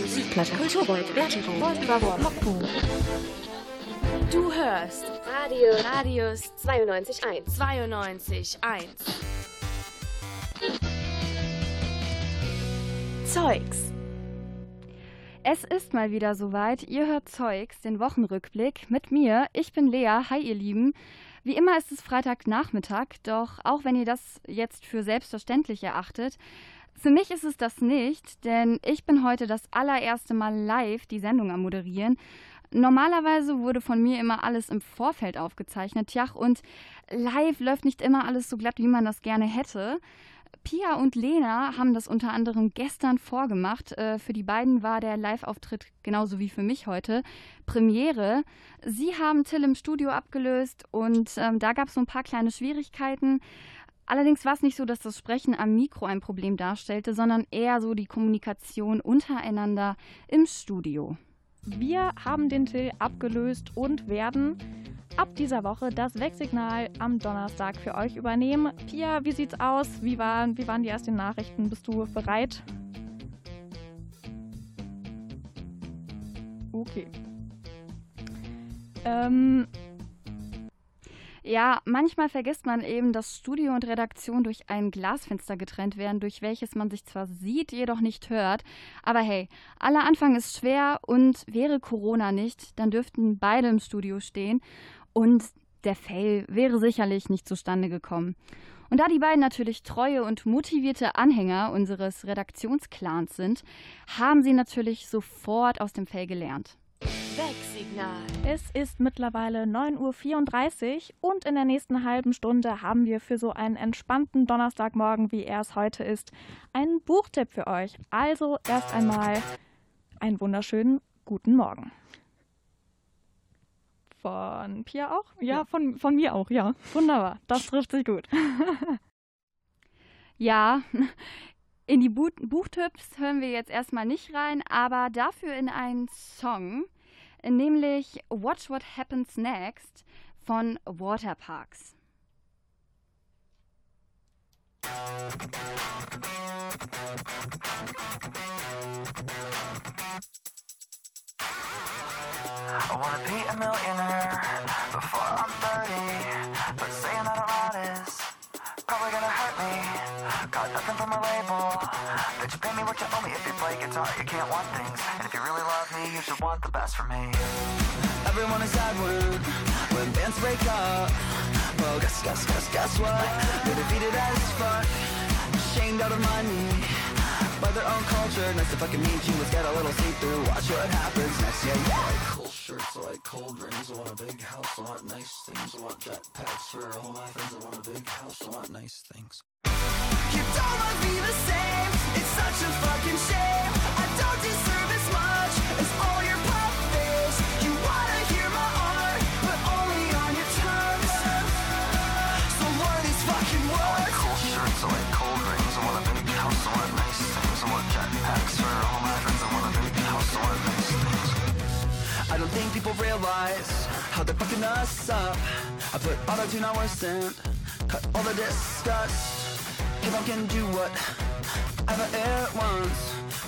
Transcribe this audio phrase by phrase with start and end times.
[0.00, 0.52] Musikplatte.
[4.32, 7.44] Du hörst Radio Radius 92.1.
[7.46, 8.86] 92.1.
[13.26, 13.92] Zeugs.
[15.42, 16.82] Es ist mal wieder soweit.
[16.84, 19.46] Ihr hört Zeugs, den Wochenrückblick mit mir.
[19.52, 20.22] Ich bin Lea.
[20.30, 20.94] Hi, ihr Lieben.
[21.42, 26.36] Wie immer ist es Freitagnachmittag, doch auch wenn ihr das jetzt für selbstverständlich erachtet,
[27.00, 31.18] für mich ist es das nicht, denn ich bin heute das allererste Mal live die
[31.18, 32.18] Sendung am Moderieren.
[32.72, 36.62] Normalerweise wurde von mir immer alles im Vorfeld aufgezeichnet, ja, und
[37.10, 39.98] live läuft nicht immer alles so glatt, wie man das gerne hätte.
[40.62, 43.92] Pia und Lena haben das unter anderem gestern vorgemacht.
[43.92, 47.22] Äh, für die beiden war der Live-Auftritt genauso wie für mich heute
[47.66, 48.42] Premiere.
[48.84, 52.50] Sie haben Till im Studio abgelöst und ähm, da gab es so ein paar kleine
[52.50, 53.40] Schwierigkeiten.
[54.10, 57.80] Allerdings war es nicht so, dass das Sprechen am Mikro ein Problem darstellte, sondern eher
[57.80, 59.96] so die Kommunikation untereinander
[60.26, 61.16] im Studio.
[61.62, 64.58] Wir haben den Till abgelöst und werden
[65.16, 68.72] ab dieser Woche das Wegsignal am Donnerstag für euch übernehmen.
[68.88, 70.02] Pia, wie sieht's aus?
[70.02, 71.70] Wie waren, wie waren die ersten Nachrichten?
[71.70, 72.64] Bist du bereit?
[76.72, 77.06] Okay.
[79.04, 79.68] Ähm,
[81.42, 86.42] ja, manchmal vergisst man eben, dass Studio und Redaktion durch ein Glasfenster getrennt werden, durch
[86.42, 88.62] welches man sich zwar sieht, jedoch nicht hört.
[89.02, 94.20] Aber hey, aller Anfang ist schwer und wäre Corona nicht, dann dürften beide im Studio
[94.20, 94.60] stehen
[95.12, 95.44] und
[95.84, 98.36] der Fail wäre sicherlich nicht zustande gekommen.
[98.90, 103.62] Und da die beiden natürlich treue und motivierte Anhänger unseres Redaktionsclans sind,
[104.18, 106.76] haben sie natürlich sofort aus dem Fail gelernt.
[107.36, 108.26] Wegsignal.
[108.44, 113.52] Es ist mittlerweile 9.34 Uhr und in der nächsten halben Stunde haben wir für so
[113.52, 116.32] einen entspannten Donnerstagmorgen, wie er es heute ist,
[116.72, 117.96] einen Buchtipp für euch.
[118.10, 119.40] Also erst einmal
[120.18, 121.92] einen wunderschönen guten Morgen.
[124.20, 125.32] Von Pia auch?
[125.40, 126.74] Ja, Von, von mir auch, ja.
[126.92, 128.28] Wunderbar, das trifft sich gut.
[130.36, 130.82] ja,
[131.86, 136.84] in die Bu Buchtipps hören wir jetzt erstmal nicht rein, aber dafür in einen Song,
[137.42, 140.04] nämlich Watch What Happens Next
[140.44, 141.94] von Waterparks.
[152.72, 154.40] I wanna be a millionaire
[154.92, 156.76] before I'm 30.
[156.76, 158.20] But saying that loud is
[158.86, 159.74] probably gonna hurt me.
[160.50, 162.09] Got nothing from a label.
[162.50, 163.30] Bitch, pay me what you owe me.
[163.30, 164.98] If you play guitar, you can't want things.
[165.18, 167.30] And if you really love me, you should want the best for me.
[168.26, 169.22] Everyone is sad when,
[169.94, 171.14] when bands break up.
[171.78, 173.22] Well, guess, guess, guess, guess what?
[173.62, 174.82] They're defeated as fuck.
[175.78, 176.66] Shamed out of money
[177.62, 178.50] by their own culture.
[178.58, 179.34] Nice to fucking meet you.
[179.38, 180.42] Let's get a little see through.
[180.50, 181.62] Watch what happens next.
[181.62, 182.02] Yeah, yeah.
[182.02, 183.86] I like cool shirts, I like cold rings.
[183.90, 185.70] I want a big house, I want nice things.
[185.78, 187.54] I want jetpacks for all my friends.
[187.54, 189.42] I want a big house, I want nice things.
[212.80, 215.36] People realize how they're fucking us up.
[215.92, 217.34] I put auto tune on worse and
[217.88, 219.39] cut all the disgust.
[220.02, 220.92] Hip hop can do what
[221.92, 223.00] ever it wants,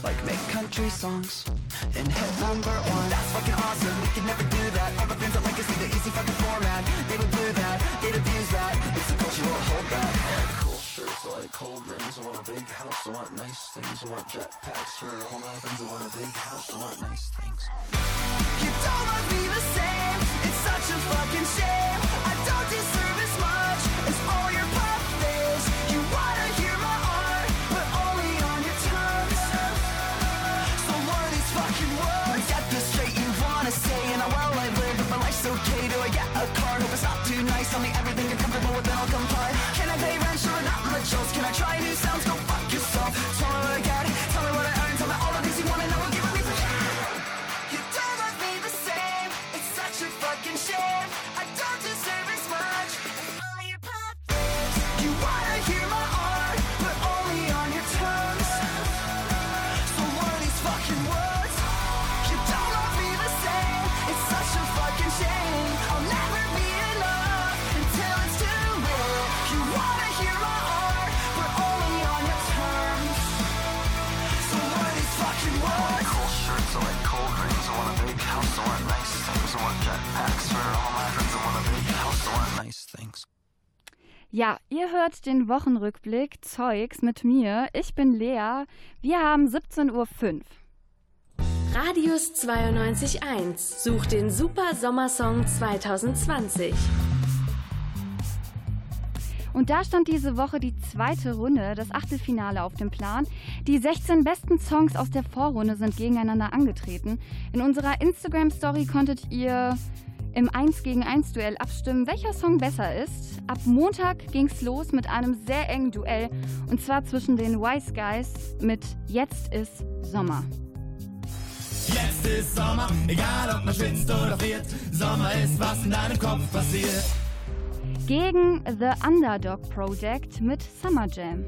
[0.04, 1.48] like make country songs
[1.96, 3.06] and hit number one.
[3.08, 3.96] That's fucking awesome.
[4.04, 4.90] We could never do that.
[5.00, 6.82] All the fans that like us see the easy fucking format.
[7.08, 7.76] They would do that.
[8.02, 8.72] They'd abuse that.
[8.98, 10.12] It's a culture we'll hold back.
[10.60, 12.14] Cool shirts, I like cold rings.
[12.18, 13.98] I want a big house, I want nice things.
[14.02, 15.80] I want jetpacks for all my friends.
[15.80, 17.62] I want a big house, I want nice things.
[18.60, 20.20] You don't love me the same.
[20.46, 22.00] It's such a fucking shame.
[22.28, 24.91] I don't deserve as much as all your puppies.
[84.34, 87.68] Ja, ihr hört den Wochenrückblick Zeugs mit mir.
[87.74, 88.64] Ich bin Lea.
[89.02, 90.40] Wir haben 17.05 Uhr.
[91.74, 96.72] Radius 92.1 sucht den Super Sommersong 2020.
[99.52, 103.26] Und da stand diese Woche die zweite Runde, das Achtelfinale auf dem Plan.
[103.66, 107.18] Die 16 besten Songs aus der Vorrunde sind gegeneinander angetreten.
[107.52, 109.76] In unserer Instagram-Story konntet ihr
[110.32, 113.31] im 1 gegen 1 Duell abstimmen, welcher Song besser ist.
[113.46, 116.30] Ab Montag ging's los mit einem sehr engen Duell
[116.68, 120.44] und zwar zwischen den Wise Guys mit Jetzt ist Sommer.
[121.88, 124.64] Jetzt ist Sommer, egal ob man schwitzt oder friert.
[124.92, 127.04] Sommer ist, was in deinem Kopf passiert.
[128.06, 131.44] Gegen The Underdog Project mit Summer Jam.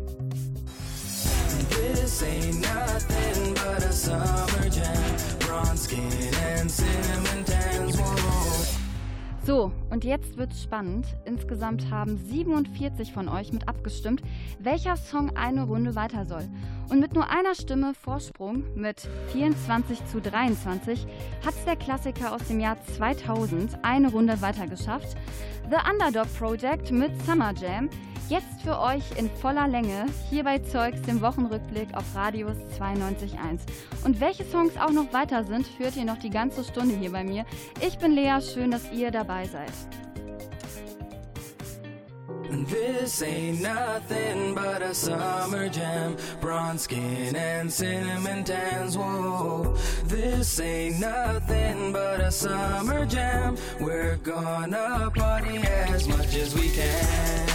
[1.71, 5.17] This ain't nothing but a summer jam.
[5.41, 7.54] Bronze skin and cinnamon.
[9.45, 11.07] So, und jetzt wird's spannend.
[11.27, 14.23] Insgesamt haben 47 von euch mit abgestimmt,
[14.59, 16.49] welcher Song eine Runde weiter soll.
[16.89, 21.07] Und mit nur einer Stimme Vorsprung, mit 24 zu 23,
[21.45, 25.15] hat's der Klassiker aus dem Jahr 2000 eine Runde weiter geschafft.
[25.69, 27.91] The Underdog Project mit Summer Jam.
[28.29, 33.61] Jetzt für euch in voller Länge hier bei Zeugs, dem Wochenrückblick auf Radius 92.1.
[34.05, 37.23] Und welche Songs auch noch weiter sind, hört ihr noch die ganze Stunde hier bei
[37.23, 37.45] mir.
[37.81, 39.73] Ich bin Lea, schön, dass ihr dabei seid.
[42.67, 46.17] This ain't nothing but a summer jam.
[46.41, 48.97] Bronze skin and cinnamon tans.
[48.97, 49.77] Whoa.
[50.07, 53.57] This ain't nothing but a summer jam.
[53.81, 57.54] We're gonna party as much as we can.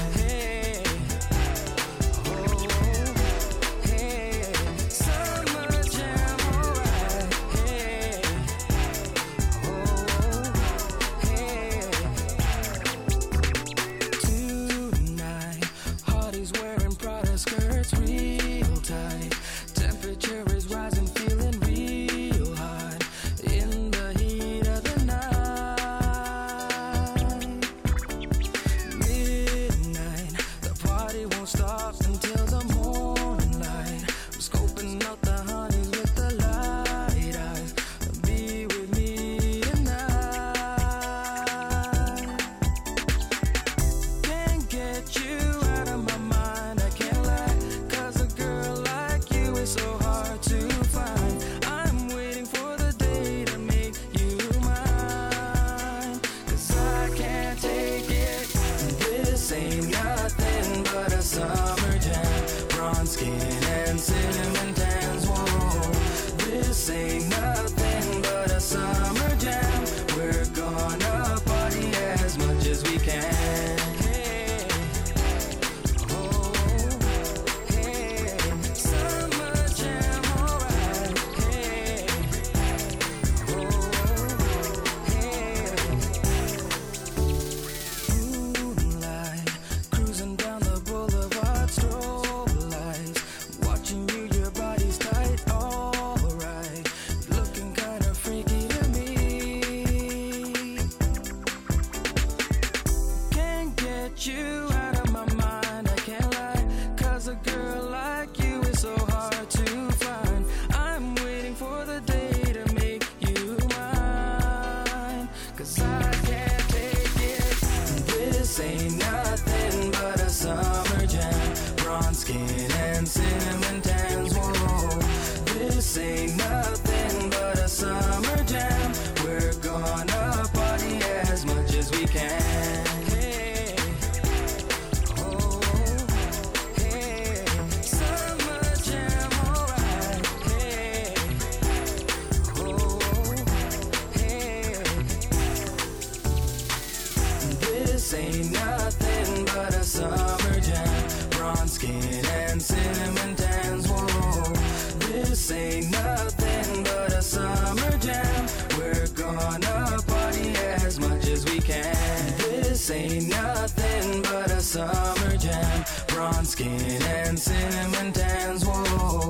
[166.46, 168.66] Skin and cinnamon tans.
[168.66, 169.30] Whoa.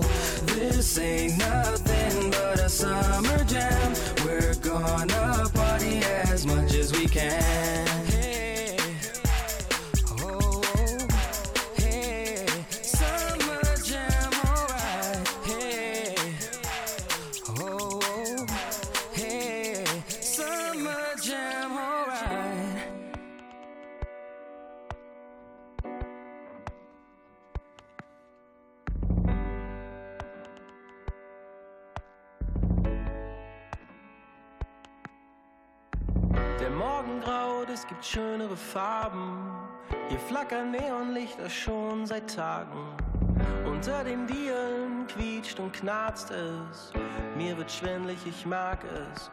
[0.55, 1.28] This ain't
[41.39, 42.95] Neonlichter schon seit Tagen.
[43.65, 46.91] Unter den Dielen quietscht und knarzt es.
[47.37, 49.31] Mir wird schwindlig, ich mag es.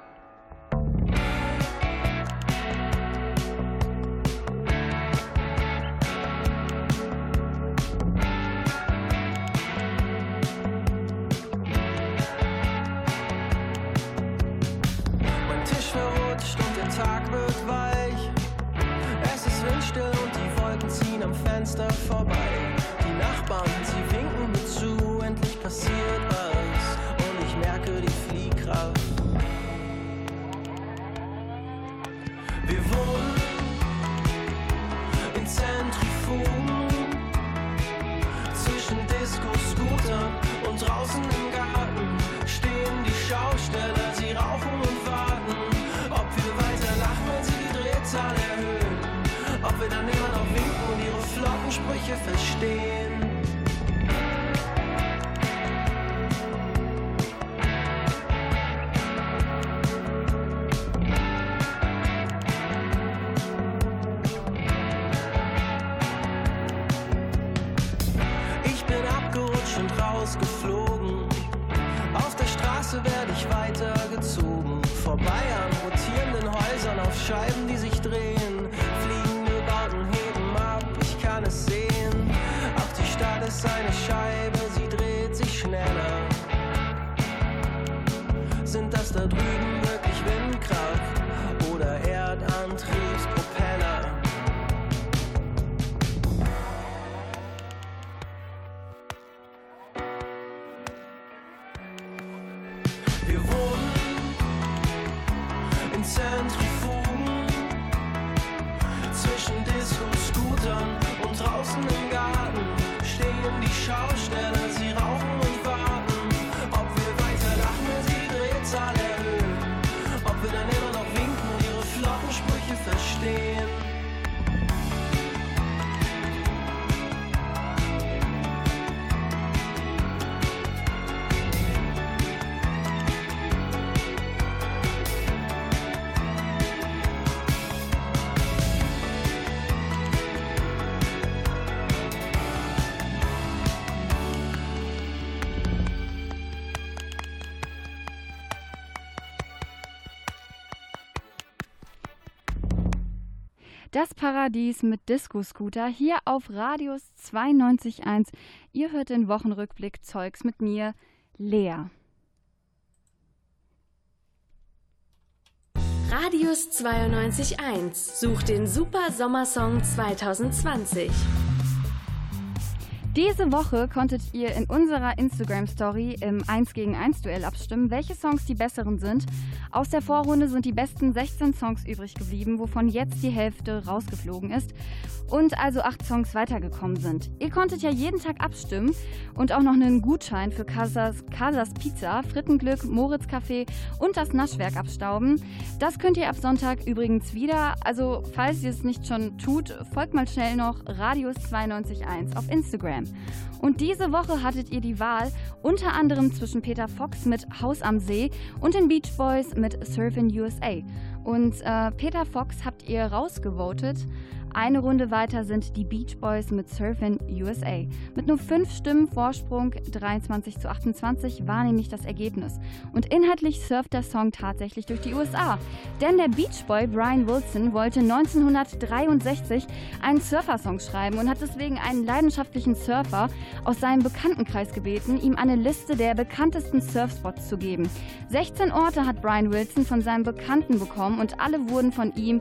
[41.15, 42.09] Im Garten
[42.47, 45.57] stehen die Schausteller, sie rauchen und warten,
[46.11, 48.97] ob wir weiter lachen, wenn sie die Drehzahl erhöhen,
[49.63, 53.36] ob wir dann immer noch winken und ihre flotten Sprüche verstehen.
[89.17, 89.66] Sind das
[154.27, 158.27] Paradies mit Disco-Scooter hier auf Radius 92.1.
[158.73, 160.95] Ihr hört den Wochenrückblick Zeugs mit mir,
[161.39, 161.77] Lea.
[166.11, 171.09] Radius 92.1 sucht den Super Sommersong 2020.
[173.17, 178.45] Diese Woche konntet ihr in unserer Instagram-Story im 1 gegen 1 Duell abstimmen, welche Songs
[178.45, 179.25] die besseren sind.
[179.73, 184.51] Aus der Vorrunde sind die besten 16 Songs übrig geblieben, wovon jetzt die Hälfte rausgeflogen
[184.51, 184.75] ist
[185.31, 187.31] und also acht Songs weitergekommen sind.
[187.39, 188.95] Ihr konntet ja jeden Tag abstimmen
[189.35, 193.67] und auch noch einen Gutschein für Casas, Casas Pizza, Frittenglück, Moritz Café
[193.99, 195.43] und das Naschwerk abstauben.
[195.79, 197.75] Das könnt ihr ab Sonntag übrigens wieder.
[197.85, 203.06] Also falls ihr es nicht schon tut, folgt mal schnell noch Radius921 auf Instagram.
[203.61, 205.33] Und diese Woche hattet ihr die Wahl
[205.63, 210.31] unter anderem zwischen Peter Fox mit Haus am See und den Beach Boys mit Surfin'
[210.39, 210.83] USA.
[211.25, 213.99] Und äh, Peter Fox habt ihr rausgevotet.
[214.55, 217.85] Eine Runde weiter sind die Beach Boys mit Surfin' USA.
[218.15, 222.59] Mit nur fünf Stimmen Vorsprung, 23 zu 28, war nämlich das Ergebnis.
[222.93, 225.59] Und inhaltlich surft der Song tatsächlich durch die USA.
[226.01, 229.67] Denn der Beach Boy Brian Wilson wollte 1963
[230.01, 233.29] einen Surfer-Song schreiben und hat deswegen einen leidenschaftlichen Surfer
[233.65, 237.89] aus seinem Bekanntenkreis gebeten, ihm eine Liste der bekanntesten Surfspots zu geben.
[238.31, 242.41] 16 Orte hat Brian Wilson von seinem Bekannten bekommen und alle wurden von ihm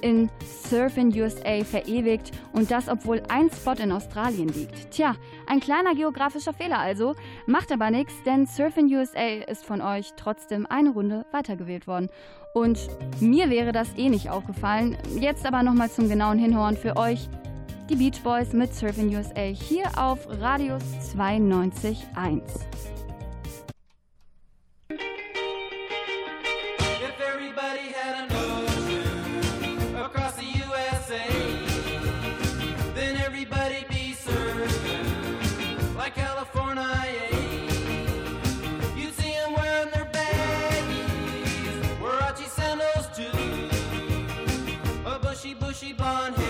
[0.00, 0.30] in
[0.68, 4.90] Surfin' USA verewigt und das, obwohl ein Spot in Australien liegt.
[4.90, 5.14] Tja,
[5.46, 7.14] ein kleiner geografischer Fehler also,
[7.46, 12.08] macht aber nichts, denn Surfin' USA ist von euch trotzdem eine Runde weitergewählt worden.
[12.54, 12.88] Und
[13.20, 14.96] mir wäre das eh nicht aufgefallen.
[15.18, 17.28] Jetzt aber nochmal zum genauen Hinhören für euch.
[17.88, 20.82] Die Beach Boys mit Surfin' USA hier auf Radius
[21.16, 22.42] 92.1.
[45.90, 46.49] keep on.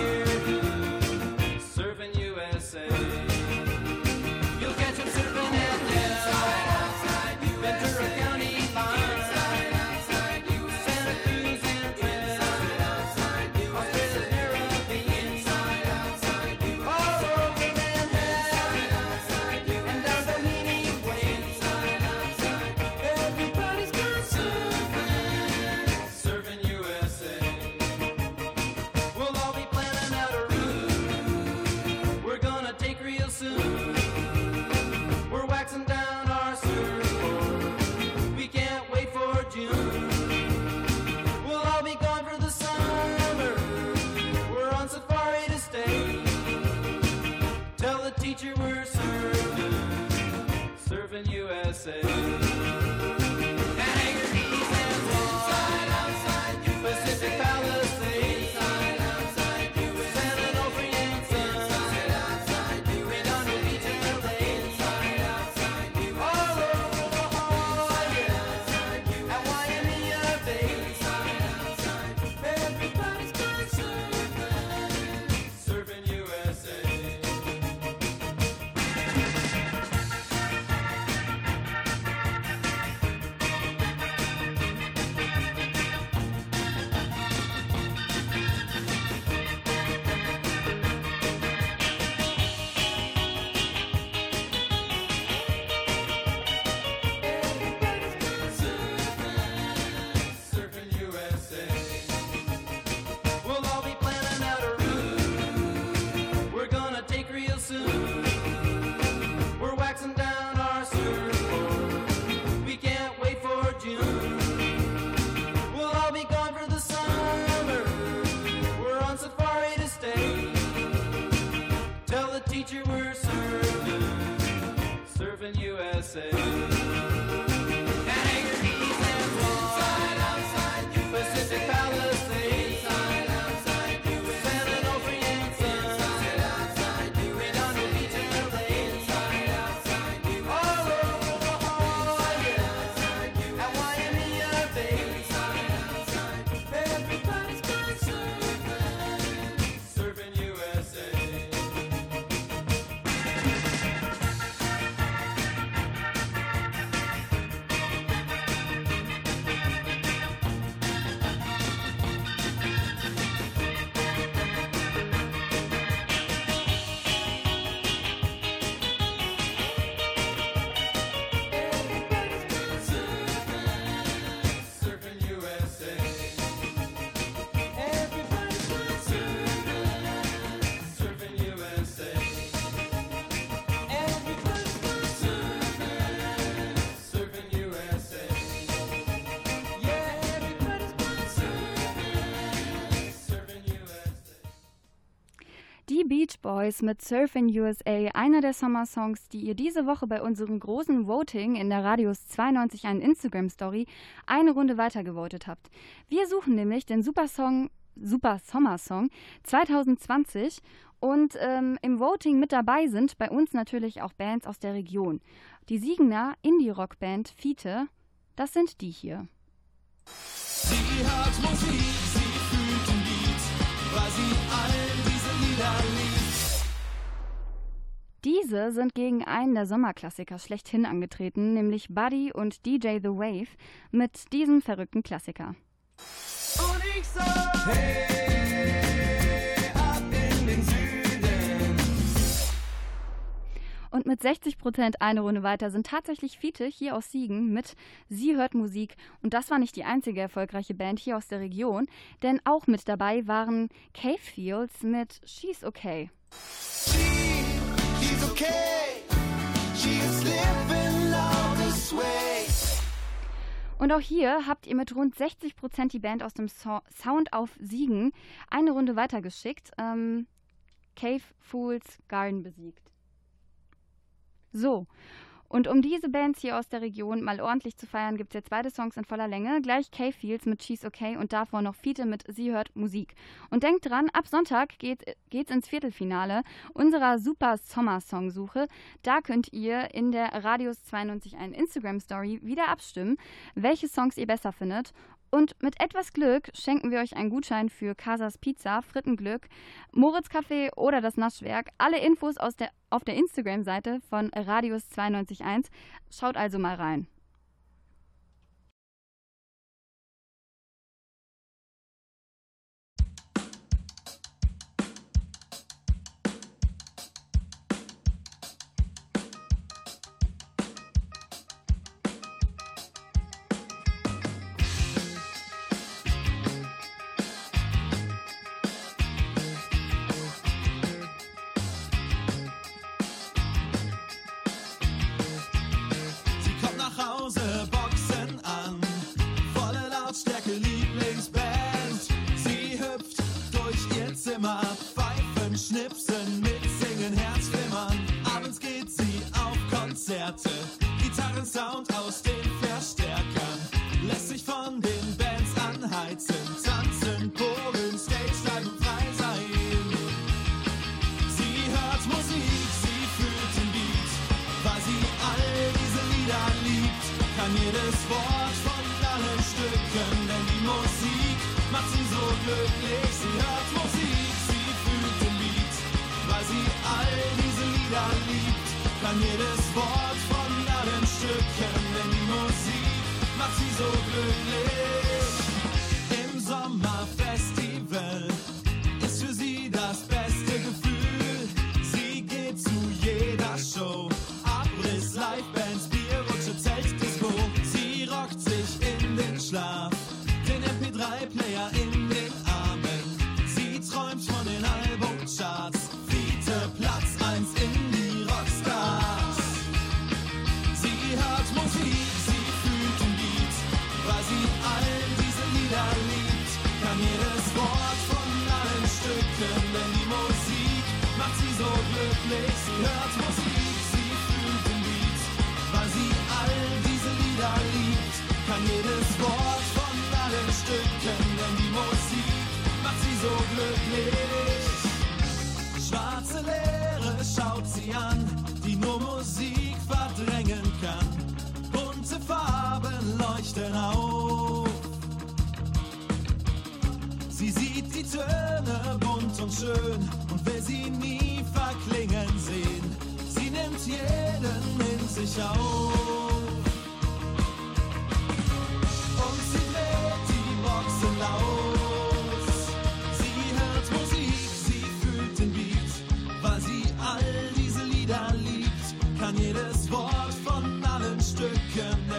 [196.11, 201.07] Beach Boys mit Surfing USA, einer der Sommersongs, die ihr diese Woche bei unserem großen
[201.07, 203.87] Voting in der Radius 92 einen Instagram Story
[204.27, 205.71] eine Runde weiter gewotet habt.
[206.09, 209.11] Wir suchen nämlich den Supersong, Super Sommersong
[209.45, 210.59] 2020
[210.99, 215.21] und ähm, im Voting mit dabei sind bei uns natürlich auch Bands aus der Region.
[215.69, 217.87] Die Siegener Indie-Rock-Band Fiete,
[218.35, 219.29] das sind die hier.
[220.07, 222.20] Sie hört Musik,
[228.25, 233.49] Diese sind gegen einen der Sommerklassiker schlechthin angetreten, nämlich Buddy und DJ The Wave
[233.91, 235.55] mit diesem verrückten Klassiker.
[236.59, 238.21] Und ich sag, hey.
[243.91, 247.75] Und mit 60 Prozent eine Runde weiter sind tatsächlich Fiete hier aus Siegen mit
[248.09, 248.97] Sie hört Musik.
[249.23, 251.87] Und das war nicht die einzige erfolgreiche Band hier aus der Region,
[252.23, 256.11] denn auch mit dabei waren Cave Fields mit She's Okay.
[256.33, 257.30] She,
[263.79, 267.33] Und auch hier habt ihr mit rund 60 Prozent die Band aus dem so Sound
[267.33, 268.13] auf Siegen
[268.51, 269.73] eine Runde weitergeschickt.
[269.79, 270.27] Ähm,
[270.97, 272.91] Cave Fools Garden besiegt.
[274.53, 274.87] So.
[275.51, 278.51] Und um diese Bands hier aus der Region mal ordentlich zu feiern, gibt es jetzt
[278.51, 279.61] beide Songs in voller Länge.
[279.61, 283.17] Gleich Cave Fields mit She's Okay und davor noch Fiete mit Sie hört Musik.
[283.51, 288.69] Und denkt dran, ab Sonntag geht, geht's ins Viertelfinale unserer Super Sommersong-Suche.
[289.03, 293.17] Da könnt ihr in der Radius 92 einen Instagram-Story wieder abstimmen,
[293.57, 294.93] welche Songs ihr besser findet.
[295.31, 299.49] Und mit etwas Glück schenken wir euch einen Gutschein für Casas Pizza, Frittenglück,
[299.93, 301.71] Moritz Café oder das Naschwerk.
[301.79, 305.67] Alle Infos der, auf der Instagram-Seite von Radius 92.1.
[306.11, 307.07] Schaut also mal rein.
[436.41, 438.25] Schwarze Leere schaut sie an,
[438.65, 441.07] die nur Musik verdrängen kann.
[441.73, 444.69] Bunte Farben leuchten auf.
[447.29, 452.97] Sie sieht die Töne bunt und schön und will sie nie verklingen sehen.
[453.29, 456.10] Sie nimmt jeden in sich auf.
[471.79, 472.10] Allen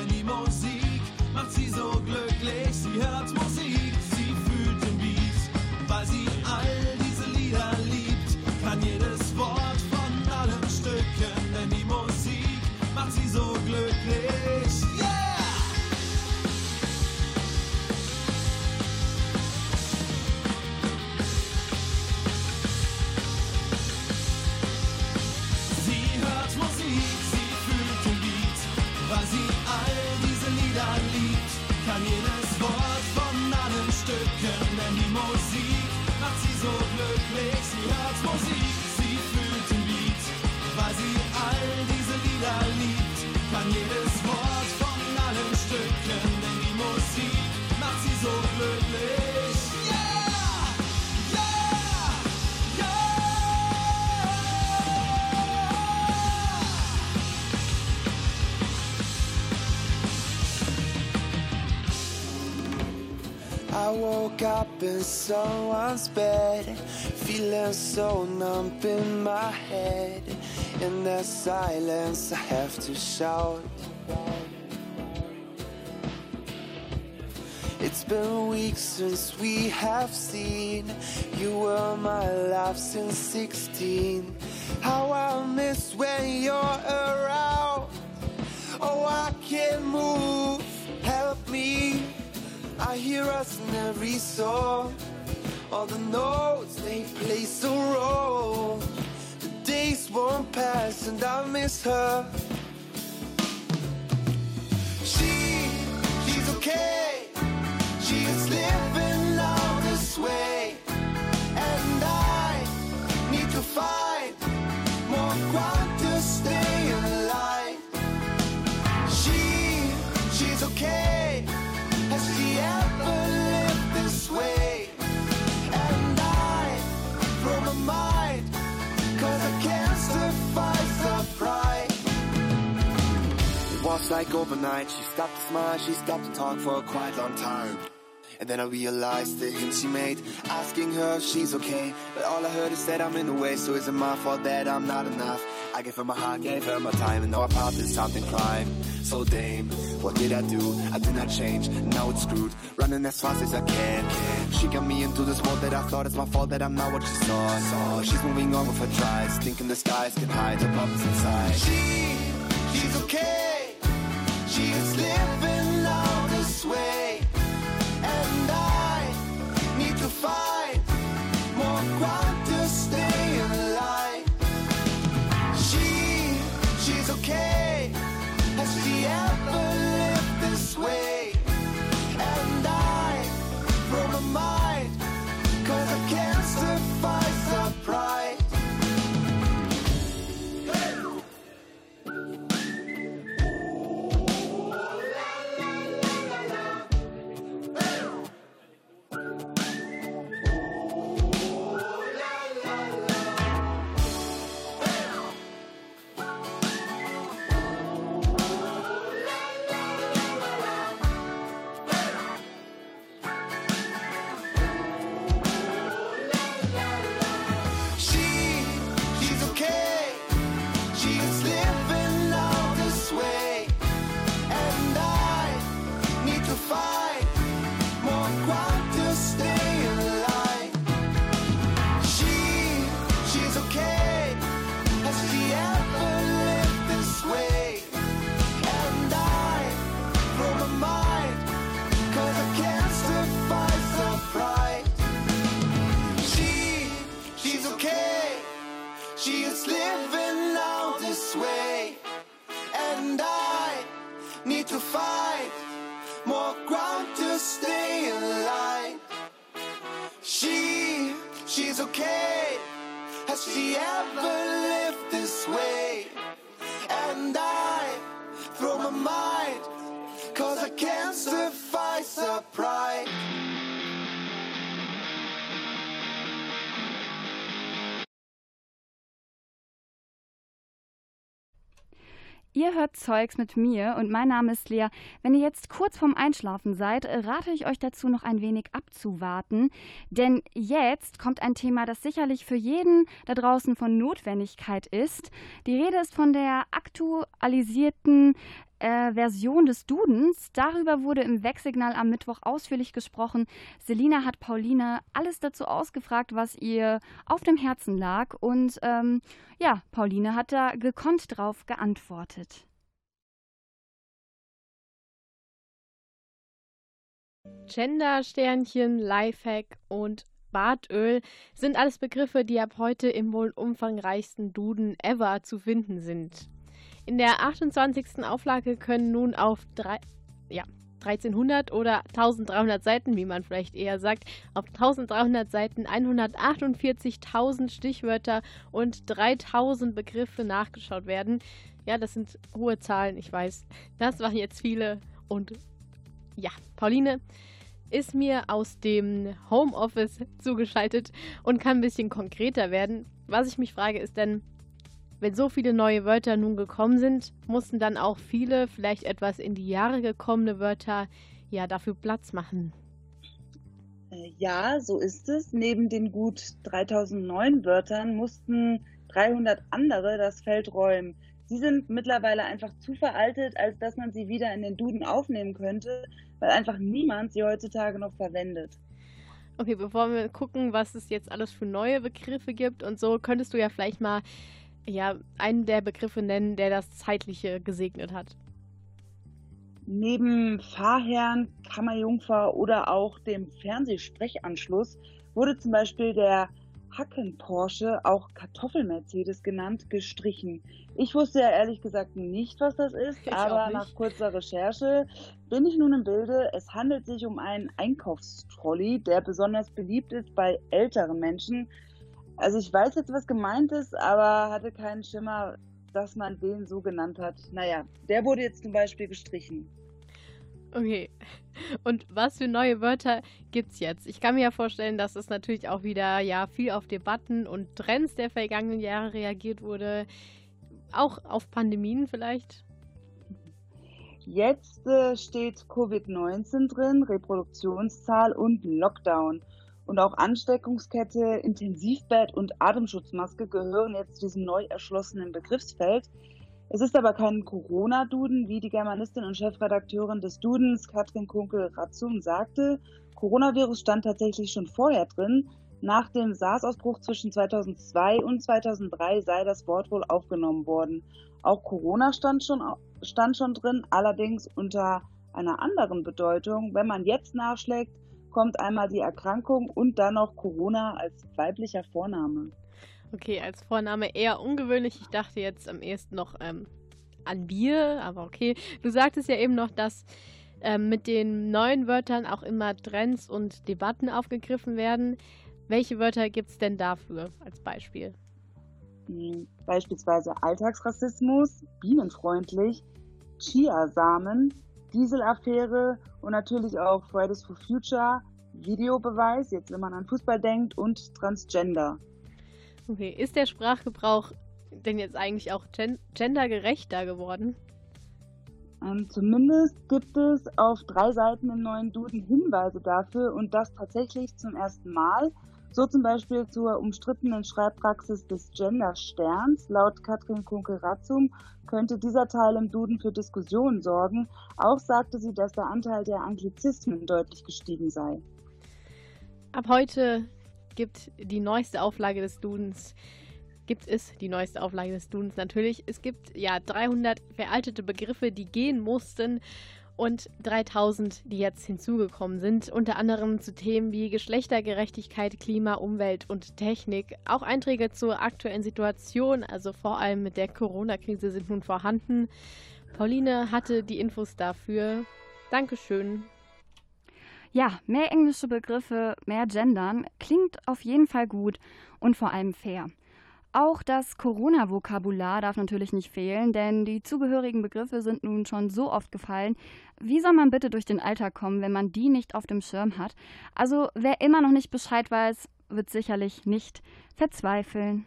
[38.24, 40.24] Musik, sie fühlt den Beat,
[40.78, 43.20] weil sie all diese Lieder liebt,
[43.52, 47.38] kann jedes Wort von allen Stücken, denn die Musik
[47.80, 49.58] macht sie so glücklich.
[49.90, 50.78] Yeah,
[51.34, 53.12] yeah, yeah.
[63.74, 66.66] I woke up in someone's bed
[67.32, 70.24] feeling so numb in my head.
[70.82, 73.64] In that silence, I have to shout.
[77.80, 80.94] It's been weeks since we have seen.
[81.38, 84.36] You were my life since 16.
[84.82, 87.90] How I miss when you're around.
[88.82, 90.62] Oh, I can't move.
[91.04, 92.04] Help me.
[92.80, 94.96] I hear us in every song.
[95.72, 98.84] All the notes they play so wrong.
[99.40, 102.26] The days won't pass and I miss her.
[105.06, 105.70] She,
[106.28, 107.11] she's okay.
[134.22, 137.76] Like overnight, she stopped to smile, she stopped to talk for a quite long time.
[138.40, 141.92] And then I realized the hint she made, asking her if she's okay.
[142.14, 144.44] But all I heard is that I'm in the way, so is it my fault
[144.44, 145.44] that I'm not enough?
[145.74, 148.24] I gave her my heart, gave her my time, and now I popped in something
[148.26, 148.68] crime.
[149.02, 149.70] So dame,
[150.04, 150.62] what did I do?
[150.94, 152.54] I did not change, now it's screwed.
[152.78, 154.06] Running as fast as I can.
[154.52, 156.94] She got me into this world that I thought it's my fault that I'm not
[156.94, 157.58] what she saw.
[157.58, 158.02] saw.
[158.04, 161.56] She's moving on with her tries, thinking the skies can hide her problems inside.
[161.56, 163.81] She, she's okay.
[164.52, 167.01] She is living now this way.
[282.74, 284.88] Hört Zeugs mit mir und mein Name ist Lea.
[285.24, 289.72] Wenn ihr jetzt kurz vorm Einschlafen seid, rate ich euch dazu, noch ein wenig abzuwarten.
[290.10, 295.32] Denn jetzt kommt ein Thema, das sicherlich für jeden da draußen von Notwendigkeit ist.
[295.68, 298.36] Die Rede ist von der aktualisierten
[298.82, 300.52] äh, Version des Dudens.
[300.54, 303.46] Darüber wurde im Wegsignal am Mittwoch ausführlich gesprochen.
[303.80, 308.36] Selina hat Pauline alles dazu ausgefragt, was ihr auf dem Herzen lag.
[308.40, 309.22] Und ähm,
[309.60, 312.68] ja, Pauline hat da gekonnt drauf geantwortet.
[317.68, 321.22] Gender-Sternchen, Lifehack und Bartöl
[321.54, 326.50] sind alles Begriffe, die ab heute im wohl umfangreichsten Duden ever zu finden sind.
[327.12, 328.24] In der 28.
[328.24, 330.00] Auflage können nun auf drei,
[330.50, 330.64] ja,
[331.02, 339.10] 1300 oder 1300 Seiten, wie man vielleicht eher sagt, auf 1300 Seiten 148.000 Stichwörter und
[339.10, 341.40] 3000 Begriffe nachgeschaut werden.
[341.86, 343.66] Ja, das sind hohe Zahlen, ich weiß.
[344.00, 345.52] Das waren jetzt viele und
[346.38, 347.20] Ja, Pauline
[347.90, 351.12] ist mir aus dem Homeoffice zugeschaltet
[351.44, 353.06] und kann ein bisschen konkreter werden.
[353.28, 354.44] Was ich mich frage, ist denn,
[355.22, 359.54] wenn so viele neue Wörter nun gekommen sind, mussten dann auch viele, vielleicht etwas in
[359.56, 361.08] die Jahre gekommene Wörter
[361.52, 362.74] ja dafür Platz machen.
[364.10, 365.54] Äh, Ja, so ist es.
[365.54, 371.16] Neben den gut 3009 Wörtern mussten 300 andere das Feld räumen.
[371.46, 375.54] Sie sind mittlerweile einfach zu veraltet, als dass man sie wieder in den Duden aufnehmen
[375.54, 376.04] könnte,
[376.40, 378.80] weil einfach niemand sie heutzutage noch verwendet.
[379.58, 383.54] Okay, bevor wir gucken, was es jetzt alles für neue Begriffe gibt und so, könntest
[383.54, 384.22] du ja vielleicht mal
[384.88, 388.36] ja, einen der Begriffe nennen, der das Zeitliche gesegnet hat.
[389.86, 394.98] Neben Fahrherrn, Kammerjungfer oder auch dem Fernsehsprechanschluss
[395.34, 396.50] wurde zum Beispiel der
[396.98, 400.62] Hacken-Porsche, auch Kartoffel-Mercedes genannt, gestrichen.
[400.96, 405.08] Ich wusste ja ehrlich gesagt nicht, was das ist, Ich aber nach kurzer Recherche
[405.50, 406.50] bin ich nun im Bilde.
[406.54, 411.70] Es handelt sich um einen Einkaufstrolley, der besonders beliebt ist bei älteren Menschen.
[412.42, 415.58] Also ich weiß jetzt, was gemeint ist, aber hatte keinen Schimmer,
[415.94, 417.36] dass man den so genannt hat.
[417.52, 419.70] Naja, der wurde jetzt zum Beispiel gestrichen.
[420.74, 421.12] Okay.
[421.84, 424.08] Und was für neue Wörter gibt's jetzt?
[424.08, 427.76] Ich kann mir ja vorstellen, dass es natürlich auch wieder ja viel auf Debatten und
[427.76, 430.08] Trends der vergangenen Jahre reagiert wurde.
[430.94, 432.66] Auch auf Pandemien vielleicht.
[434.26, 439.44] Jetzt äh, steht Covid-19 drin, Reproduktionszahl und Lockdown.
[439.92, 446.10] Und auch Ansteckungskette, Intensivbett und Atemschutzmaske gehören jetzt zu diesem neu erschlossenen Begriffsfeld.
[446.70, 452.80] Es ist aber kein Corona-Duden, wie die Germanistin und Chefredakteurin des Dudens, Katrin Kunkel-Ratzum, sagte.
[453.16, 455.50] Coronavirus stand tatsächlich schon vorher drin.
[455.82, 461.04] Nach dem SARS-Ausbruch zwischen 2002 und 2003 sei das Wort wohl aufgenommen worden.
[461.42, 462.64] Auch Corona stand schon,
[463.02, 465.02] stand schon drin, allerdings unter
[465.34, 466.74] einer anderen Bedeutung.
[466.74, 467.92] Wenn man jetzt nachschlägt,
[468.32, 472.52] kommt einmal die Erkrankung und dann noch Corona als weiblicher Vorname.
[473.14, 475.00] Okay, als Vorname eher ungewöhnlich.
[475.02, 476.66] Ich dachte jetzt am ehesten noch ähm,
[477.26, 478.56] an Bier, aber okay.
[478.82, 480.06] Du sagtest ja eben noch, dass
[480.62, 485.18] ähm, mit den neuen Wörtern auch immer Trends und Debatten aufgegriffen werden.
[485.68, 488.14] Welche Wörter gibt's denn dafür als Beispiel?
[489.08, 492.84] Hm, Beispielsweise Alltagsrassismus, bienenfreundlich,
[493.40, 494.54] Chiasamen,
[494.94, 498.22] Dieselaffäre und natürlich auch Fridays for Future,
[498.54, 501.98] Videobeweis, jetzt wenn man an Fußball denkt, und Transgender.
[502.88, 504.32] Okay, ist der Sprachgebrauch
[504.72, 507.56] denn jetzt eigentlich auch gen gendergerechter geworden?
[508.84, 514.36] Ähm, zumindest gibt es auf drei Seiten im neuen Duden Hinweise dafür und das tatsächlich
[514.38, 515.32] zum ersten Mal.
[515.74, 519.70] So zum Beispiel zur umstrittenen Schreibpraxis des Gendersterns.
[519.70, 521.34] Laut Katrin Kunkel-Ratzum
[521.66, 524.28] könnte dieser Teil im Duden für Diskussionen sorgen.
[524.58, 528.22] Auch sagte sie, dass der Anteil der Anglizismen deutlich gestiegen sei.
[529.54, 530.26] Ab heute
[530.76, 532.94] gibt die neueste Auflage des Dudens,
[533.66, 535.84] gibt es die neueste Auflage des Dudens natürlich.
[535.86, 539.40] Es gibt ja 300 veraltete Begriffe, die gehen mussten
[539.98, 546.58] und 3000, die jetzt hinzugekommen sind, unter anderem zu Themen wie Geschlechtergerechtigkeit, Klima, Umwelt und
[546.58, 547.18] Technik.
[547.26, 552.30] Auch Einträge zur aktuellen Situation, also vor allem mit der Corona-Krise, sind nun vorhanden.
[552.98, 555.06] Pauline hatte die Infos dafür.
[555.50, 556.24] Dankeschön.
[557.52, 561.60] Ja, mehr englische Begriffe, mehr Gendern klingt auf jeden Fall gut
[562.00, 562.88] und vor allem fair.
[563.54, 568.90] Auch das Corona-Vokabular darf natürlich nicht fehlen, denn die zugehörigen Begriffe sind nun schon so
[568.90, 569.58] oft gefallen.
[570.00, 572.98] Wie soll man bitte durch den Alltag kommen, wenn man die nicht auf dem Schirm
[572.98, 573.14] hat?
[573.54, 576.82] Also wer immer noch nicht Bescheid weiß, wird sicherlich nicht
[577.18, 578.06] verzweifeln.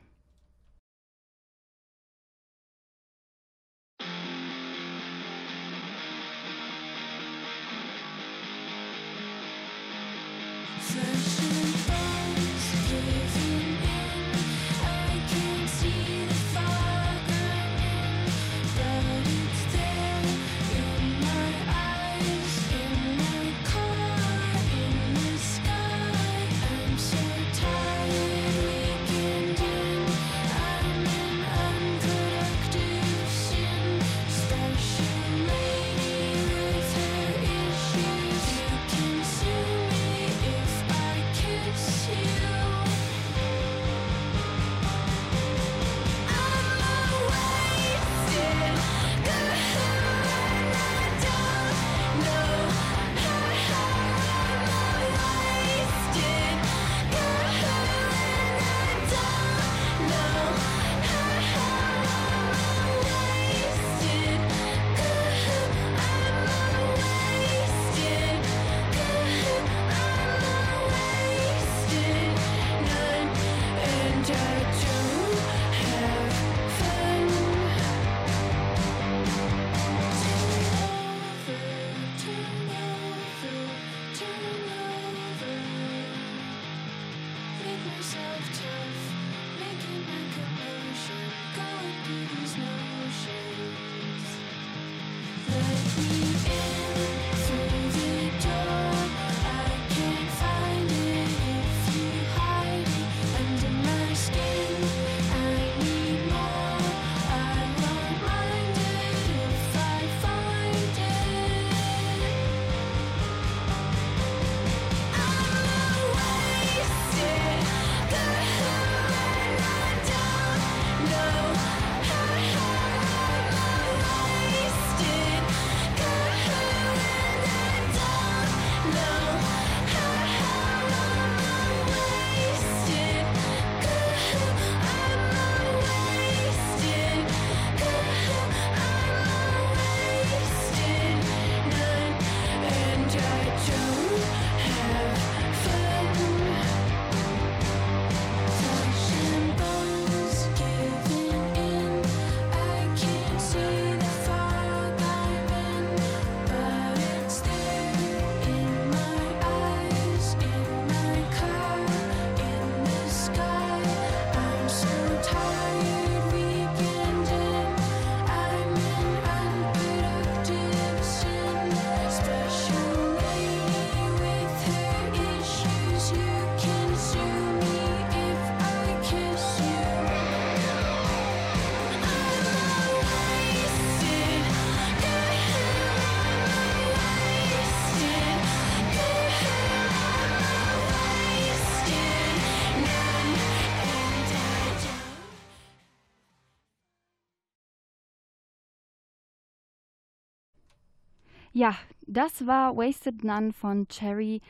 [201.56, 201.76] Ja,
[202.08, 204.42] das war Wasted None von Cherry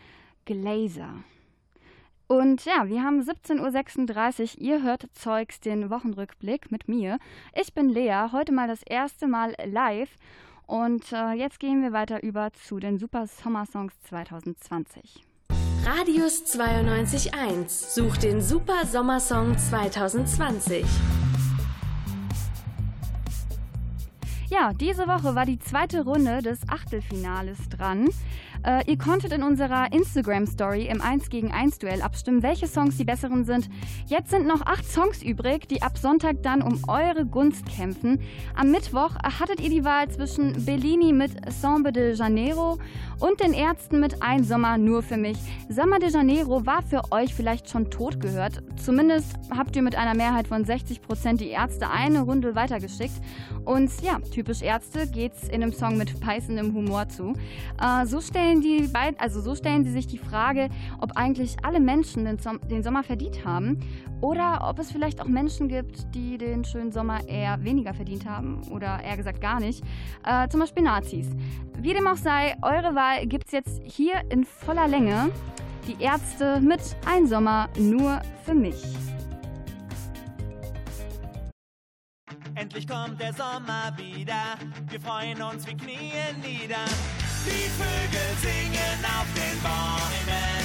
[0.47, 1.23] Glazer.
[2.29, 4.63] Und ja, wir haben 17.36 Uhr.
[4.63, 7.19] Ihr hört Zeugs, den Wochenrückblick mit mir.
[7.61, 10.17] Ich bin Lea, heute mal das erste Mal live.
[10.67, 15.27] Und äh, jetzt gehen wir weiter über zu den Super Sommer Songs 2020.
[15.85, 20.87] Radius 92.1 sucht den Super Sommersong 2020.
[24.55, 28.09] Ja, diese Woche war die zweite Runde des Achtelfinales dran.
[28.65, 33.05] Äh, ihr konntet in unserer Instagram-Story im 1 gegen 1 Duell abstimmen, welche Songs die
[33.05, 33.69] besseren sind.
[34.07, 38.21] Jetzt sind noch acht Songs übrig, die ab Sonntag dann um eure Gunst kämpfen.
[38.55, 42.79] Am Mittwoch hattet ihr die Wahl zwischen Bellini mit Samba de Janeiro
[43.21, 45.37] und den Ärzten mit Ein Sommer nur für mich.
[45.69, 48.63] Samba de Janeiro war für euch vielleicht schon tot gehört.
[48.83, 53.21] Zumindest habt ihr mit einer Mehrheit von 60 Prozent die Ärzte eine Runde weitergeschickt.
[53.65, 57.35] Und ja, typisch Ärzte geht's in einem Song mit beißendem Humor zu.
[57.81, 60.69] Äh, so stellen die beiden, also so stellen sie sich die Frage,
[61.01, 63.81] ob eigentlich alle Menschen den, Som den Sommer verdient haben
[64.21, 68.63] oder ob es vielleicht auch Menschen gibt, die den schönen Sommer eher weniger verdient haben
[68.71, 69.85] oder eher gesagt gar nicht.
[70.25, 71.29] Äh, zum Beispiel Nazis.
[71.79, 75.31] Wie dem auch sei, eure Wahl gibt's jetzt hier in voller Länge.
[75.87, 78.83] Die Ärzte mit Ein Sommer nur für mich.
[82.55, 84.57] Endlich kommt der Sommer wieder.
[84.89, 86.85] Wir freuen uns, wir knien nieder.
[87.47, 90.65] Die Vögel singen auf den Bäumen.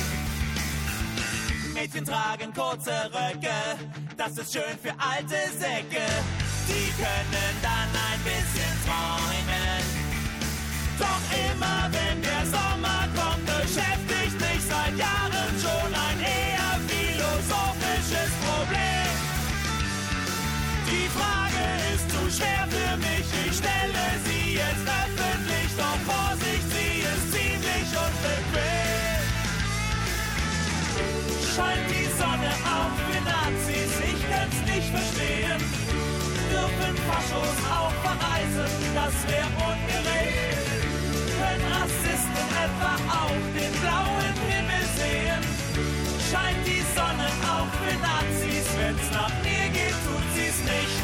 [1.74, 3.78] Mädchen tragen kurze Röcke.
[4.16, 6.06] Das ist schön für alte Säcke.
[6.68, 9.84] Die können dann ein bisschen träumen.
[11.00, 19.12] Doch immer wenn der Sommer kommt, beschäftigt mich seit Jahren schon ein eher philosophisches Problem.
[20.88, 21.64] Die Frage
[21.94, 22.89] ist zu schwer für
[31.56, 35.58] Scheint die Sonne auf für Nazis, ich kann's nicht verstehen.
[36.52, 40.58] Dürfen Faschos auch verreisen, das wär ungerecht.
[41.40, 45.42] Können Rassisten etwa auch den blauen Himmel sehen?
[46.30, 50.98] Scheint die Sonne auch für Nazis, wenn's nach mir geht, tut sie's nicht.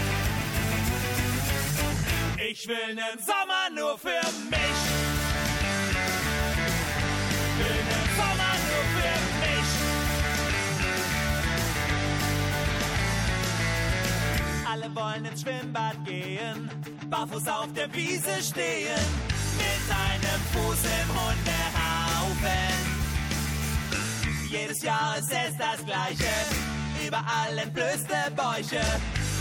[2.51, 5.14] Ich will nen Sommer nur für mich.
[14.75, 16.69] Alle wollen ins Schwimmbad gehen,
[17.09, 19.05] barfuß auf der Wiese stehen,
[19.55, 22.75] mit einem Fuß im Hundehaufen.
[24.49, 26.33] Jedes Jahr ist es das Gleiche,
[27.07, 28.83] überall entblößte Bäuche.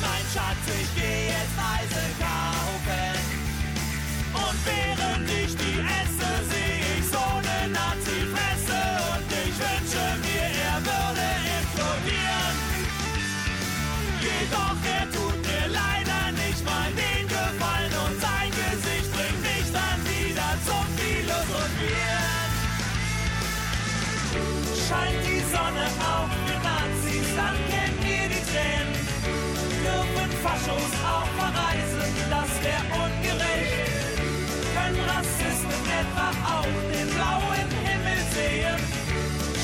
[0.01, 3.19] Mein Schatz, ich geh jetzt Eisen kaufen.
[4.35, 5.74] Und während ich die
[24.95, 28.95] Scheint die Sonne auf für Nazis, dann kennt ihr die Tränen.
[29.83, 33.91] Dürfen Faschos auch verreisen, das wär ungerecht.
[34.75, 38.79] Können Rassisten etwa auch den blauen Himmel sehen?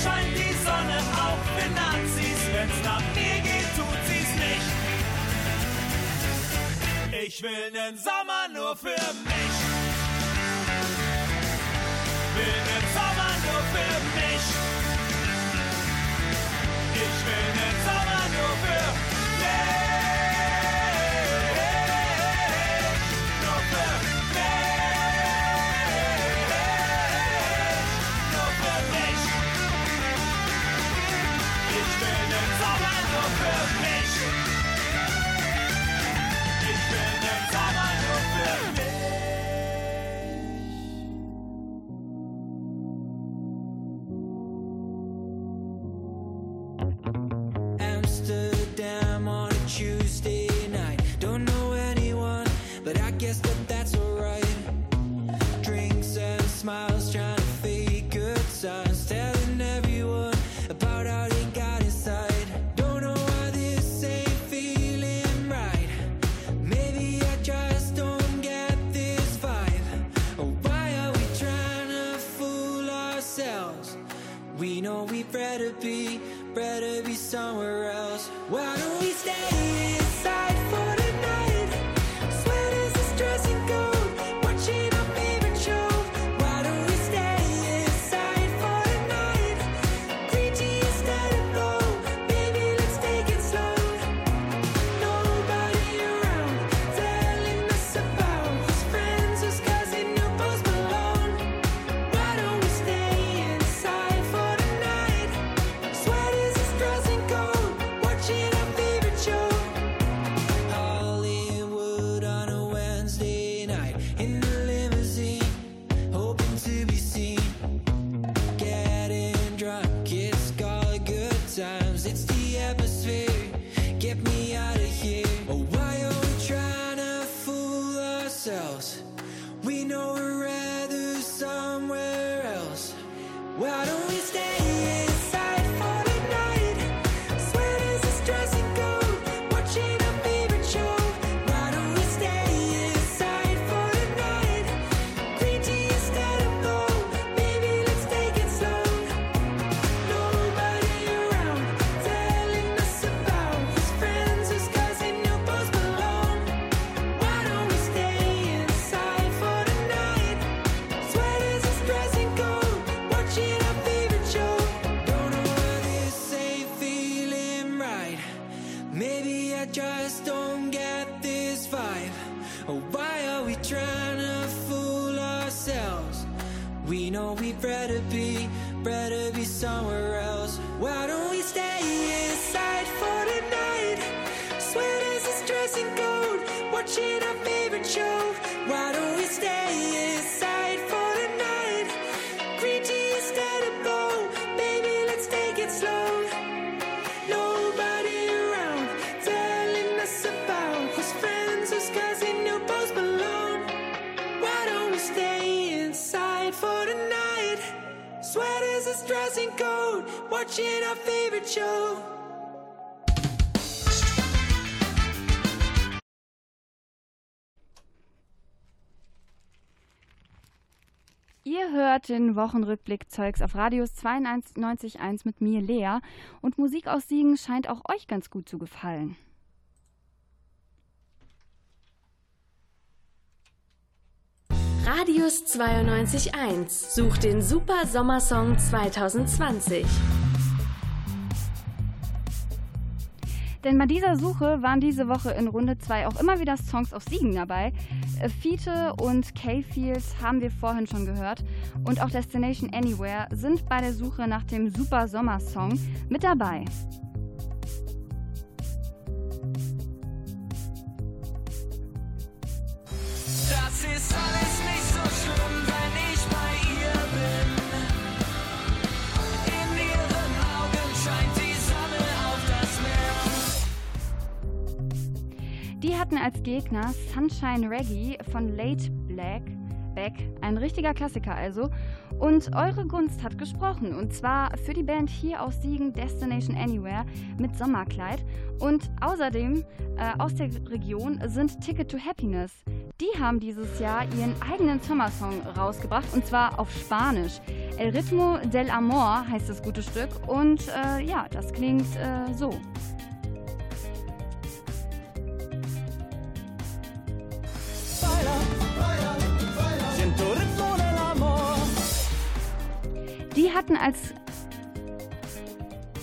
[0.03, 4.71] Scheint die Sonne auch für Nazis, wenn's nach mir geht, tut sie's nicht.
[7.25, 9.50] Ich will nen Sommer nur für mich.
[205.01, 207.61] Stay inside for the night?
[208.23, 211.97] Sweaters is dressing cold, watching our favorite show.
[221.43, 225.99] Ihr hört den Wochenrückblick Zeugs auf Radius 92.1 mit mir, Lea.
[226.43, 229.17] Und Musik aus Siegen scheint auch euch ganz gut zu gefallen.
[234.93, 239.87] Radius 92.1 sucht den Super Sommersong 2020.
[243.63, 247.05] Denn bei dieser Suche waren diese Woche in Runde 2 auch immer wieder Songs aus
[247.05, 247.73] Siegen dabei.
[248.21, 251.45] Äh, Fiete und K-Fields haben wir vorhin schon gehört.
[251.85, 255.79] Und auch Destination Anywhere sind bei der Suche nach dem Super Sommersong
[256.09, 256.65] mit dabei.
[263.49, 264.60] Das ist alles
[276.01, 279.43] hatten als Gegner Sunshine Reggae von Late Black
[279.95, 281.69] Beck, ein richtiger Klassiker also.
[282.19, 283.95] Und eure Gunst hat gesprochen.
[283.95, 287.05] Und zwar für die Band hier aus Siegen Destination Anywhere
[287.37, 288.25] mit Sommerkleid.
[288.61, 289.63] Und außerdem
[289.99, 292.51] äh, aus der Region sind Ticket to Happiness.
[292.99, 297.43] Die haben dieses Jahr ihren eigenen Sommersong rausgebracht und zwar auf Spanisch.
[297.77, 300.09] El Ritmo del Amor heißt das gute Stück.
[300.27, 302.59] Und äh, ja, das klingt äh, so.
[313.37, 314.13] Die hatten als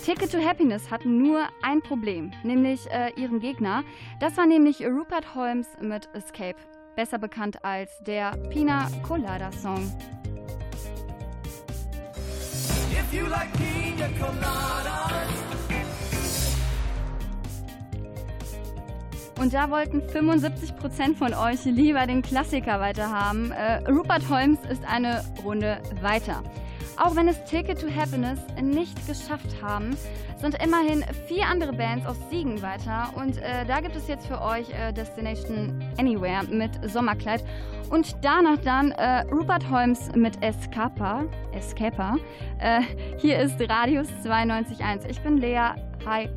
[0.04, 3.84] Ticket to Happiness hatten nur ein Problem, nämlich äh, ihren Gegner.
[4.22, 6.56] Das war nämlich Rupert Holmes mit Escape,
[6.96, 9.94] besser bekannt als der Pina Colada Song.
[12.92, 14.87] If you like pina coladas.
[19.40, 23.52] Und da wollten 75% von euch lieber den Klassiker weiterhaben.
[23.52, 26.44] Äh, Rupert Holmes ist eine Runde weiter.
[26.98, 29.96] Auch wenn es Ticket to Happiness nicht geschafft haben,
[30.42, 33.10] sind immerhin vier andere Bands aus Siegen weiter.
[33.16, 37.44] Und äh, da gibt es jetzt für euch äh, Destination Anywhere mit Sommerkleid.
[37.92, 41.26] Und danach dann äh, Rupert Holmes mit Escapa.
[41.54, 42.16] Escapa.
[42.60, 42.82] Äh,
[43.18, 45.08] hier ist Radius 92.1.
[45.08, 45.76] Ich bin Lea.
[46.06, 46.30] Hi.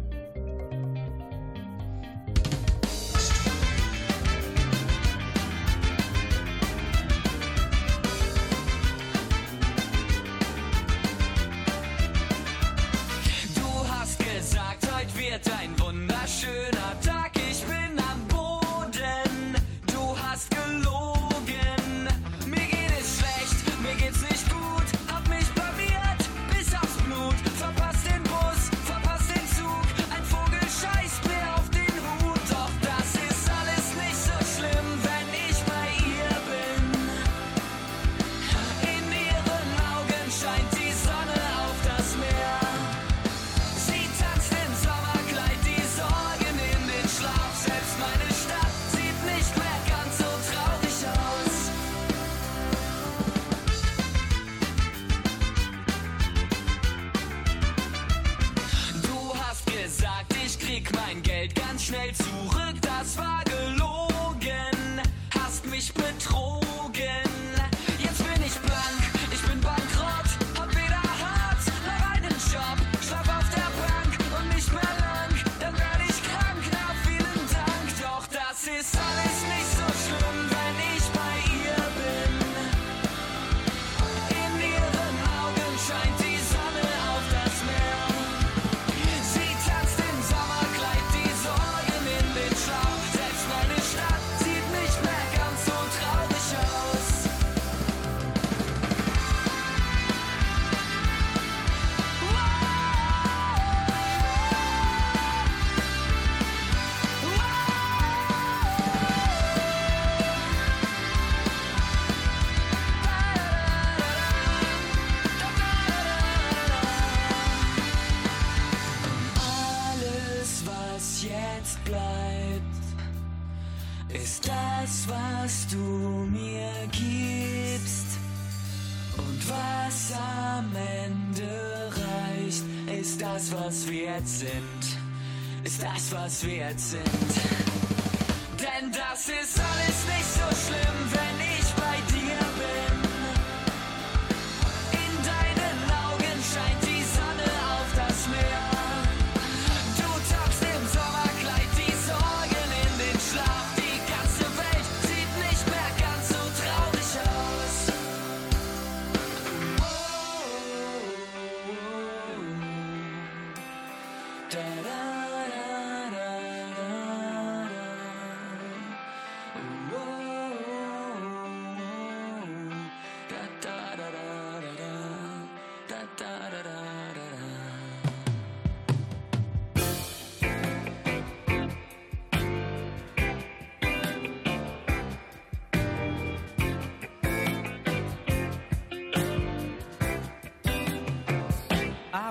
[136.43, 137.20] We had seen.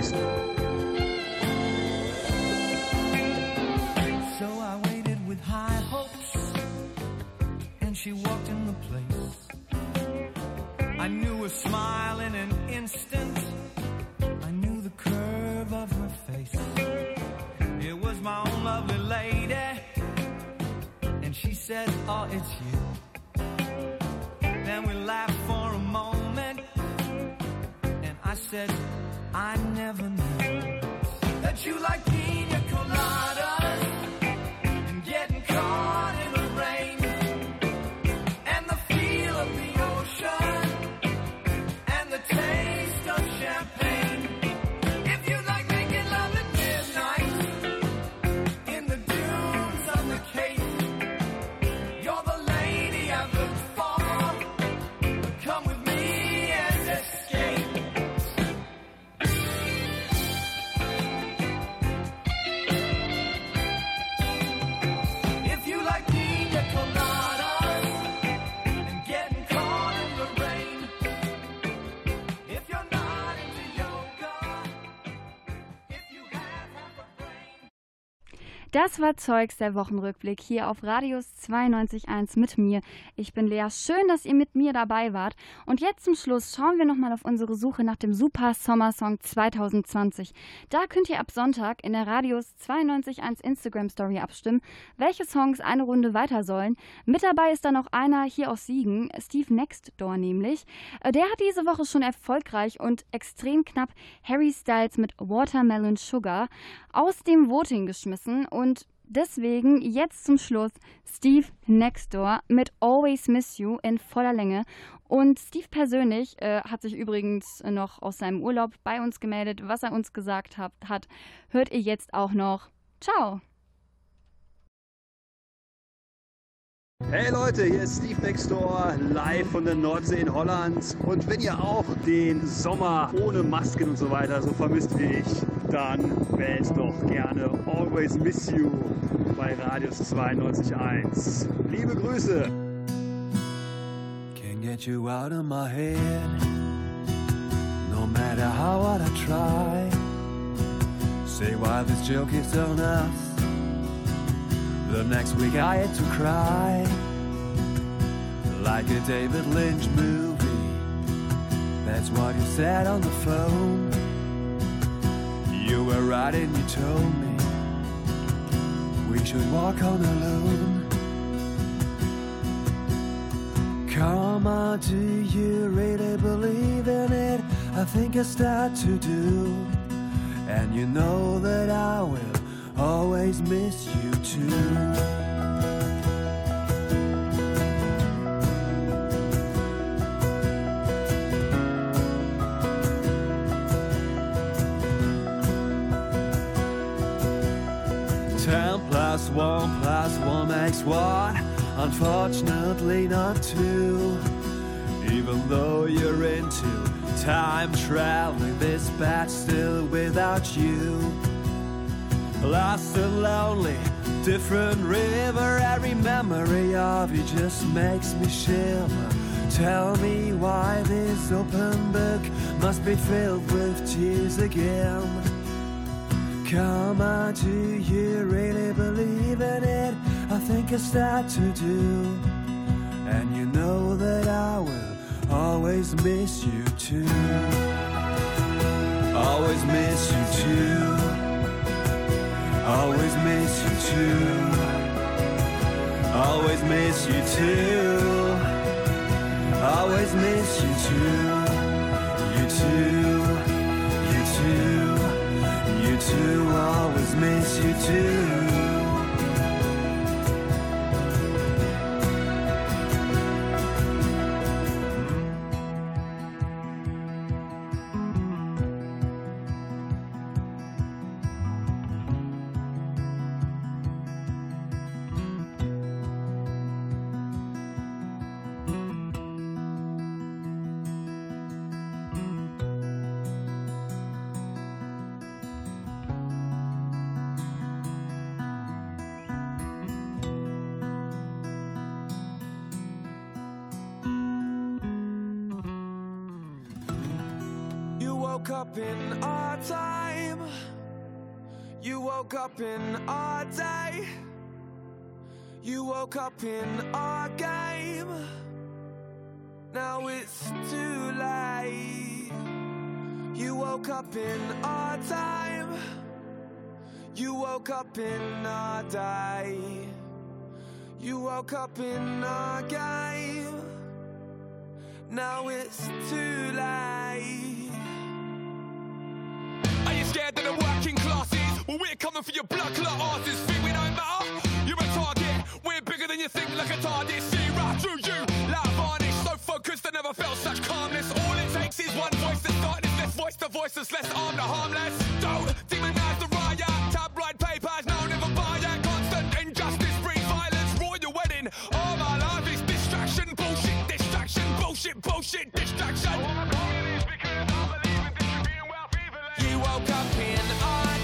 [0.00, 0.39] place.
[78.82, 82.80] Das war Zeugs der Wochenrückblick hier auf Radius 92.1 mit mir.
[83.16, 83.66] Ich bin Lea.
[83.70, 85.34] Schön, dass ihr mit mir dabei wart.
[85.66, 90.32] Und jetzt zum Schluss schauen wir nochmal auf unsere Suche nach dem Super Sommersong 2020.
[90.68, 94.60] Da könnt ihr ab Sonntag in der Radius 92.1 Instagram Story abstimmen,
[94.96, 96.76] welche Songs eine Runde weiter sollen.
[97.04, 100.64] Mit dabei ist dann noch einer hier aus Siegen, Steve Nextdoor nämlich.
[101.02, 103.90] Äh, Der hat diese Woche schon erfolgreich und extrem knapp
[104.22, 106.48] Harry Styles mit Watermelon Sugar
[106.92, 110.72] aus dem Voting geschmissen und deswegen jetzt zum Schluss
[111.04, 114.62] Steve Nextdoor mit Always Miss You in voller Länge.
[115.08, 119.60] Und Steve persönlich äh, hat sich übrigens noch aus seinem Urlaub bei uns gemeldet.
[119.66, 121.08] Was er uns gesagt hat, hat
[121.48, 122.70] hört ihr jetzt auch noch.
[123.00, 123.40] Ciao!
[127.08, 130.96] Hey Leute, hier ist Steve Nextdoor, live von der Nordsee in Holland.
[131.04, 135.26] Und wenn ihr auch den Sommer ohne Masken und so weiter so vermisst wie ich,
[135.70, 138.70] dann wählt doch gerne Always Miss You
[139.36, 141.46] bei Radius 92.1.
[141.68, 142.44] Liebe Grüße!
[144.36, 145.98] Can't get you out of my head.
[147.90, 149.90] No matter how hard I try.
[151.26, 153.29] Say why this joke is on us.
[154.90, 156.84] The next week I had to cry.
[158.60, 160.46] Like a David Lynch movie.
[161.86, 163.88] That's what you said on the phone.
[165.52, 167.36] You were right and you told me
[169.10, 170.86] we should walk on alone.
[173.90, 177.40] Come on, do you really believe in it?
[177.74, 179.66] I think I start to do.
[180.48, 182.39] And you know that I will
[182.80, 184.48] always miss you too.
[198.38, 201.36] Ten plus one plus one makes one.
[201.76, 204.18] Unfortunately, not two.
[205.12, 211.29] Even though you're into time traveling, this batch still without you.
[212.42, 213.76] Lost and lonely,
[214.24, 215.60] different river.
[215.62, 219.10] Every memory of you just makes me shiver.
[219.50, 222.22] Tell me why this open book
[222.60, 225.02] must be filled with tears again.
[226.50, 229.94] Come on, do you really believe in it?
[230.30, 232.18] I think I start to do.
[233.06, 234.96] And you know that I will
[235.30, 237.06] always miss you too.
[239.14, 240.99] Always miss you too.
[242.70, 244.30] Always miss you too.
[246.14, 247.98] Always miss you too.
[249.60, 251.20] Always miss you too.
[252.36, 253.16] You too.
[254.12, 254.86] You too.
[255.84, 256.50] You too.
[256.56, 258.49] Always miss you too.
[302.40, 304.08] Up in our day.
[305.62, 308.08] You woke up in our game.
[309.74, 312.32] Now it's too late.
[313.34, 315.74] You woke up in our time.
[317.14, 319.58] You woke up in our day.
[320.98, 323.60] You woke up in our game.
[325.10, 327.59] Now it's too late.
[330.80, 331.66] Working classes?
[331.68, 333.38] Well, we're coming for your blood clot asses.
[333.40, 334.24] Think we don't matter?
[334.66, 335.36] You're a target.
[335.64, 337.20] We're bigger than you think, like a TARDIS.
[337.20, 338.18] See right through you,
[338.48, 339.14] like varnish.
[339.26, 341.12] So focused, I never felt such calmness.
[341.12, 342.80] All it takes is one voice to start.
[342.98, 344.96] Let's voice the voiceless, let's arm the harmless.
[345.20, 346.74] Don't demonize the riot.
[346.96, 348.82] Tabloid papers, no, never buy it.
[348.82, 350.70] Constant injustice breeds violence.
[350.80, 351.48] Royal wedding.
[351.74, 356.69] All my life is distraction, bullshit, distraction, bullshit, bullshit, distraction.
[360.00, 360.99] Up in our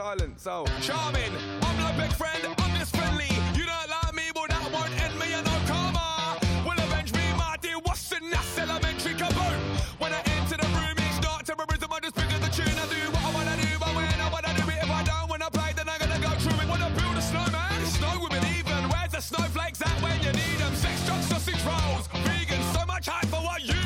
[0.00, 3.28] silent so Charming, I'm your big friend, I'm just friendly.
[3.52, 6.40] You don't like me, but that won't end me, and no karma.
[6.64, 9.60] Will avenge me, my dear What's in that elementary kaboom.
[10.00, 12.78] When I enter the room, it's not terrorism, I just pick up the tune.
[12.80, 15.28] I do what I wanna do, but when I wanna do it, if I don't
[15.28, 16.68] wanna play, then I'm gonna go through it.
[16.72, 17.78] Wanna build a snowman?
[17.84, 18.80] Snow women even.
[18.88, 20.72] Where's the snowflakes at when you need them?
[20.80, 22.08] Sex, drugs, sausage rolls.
[22.24, 23.79] Vegan, so much hype for what you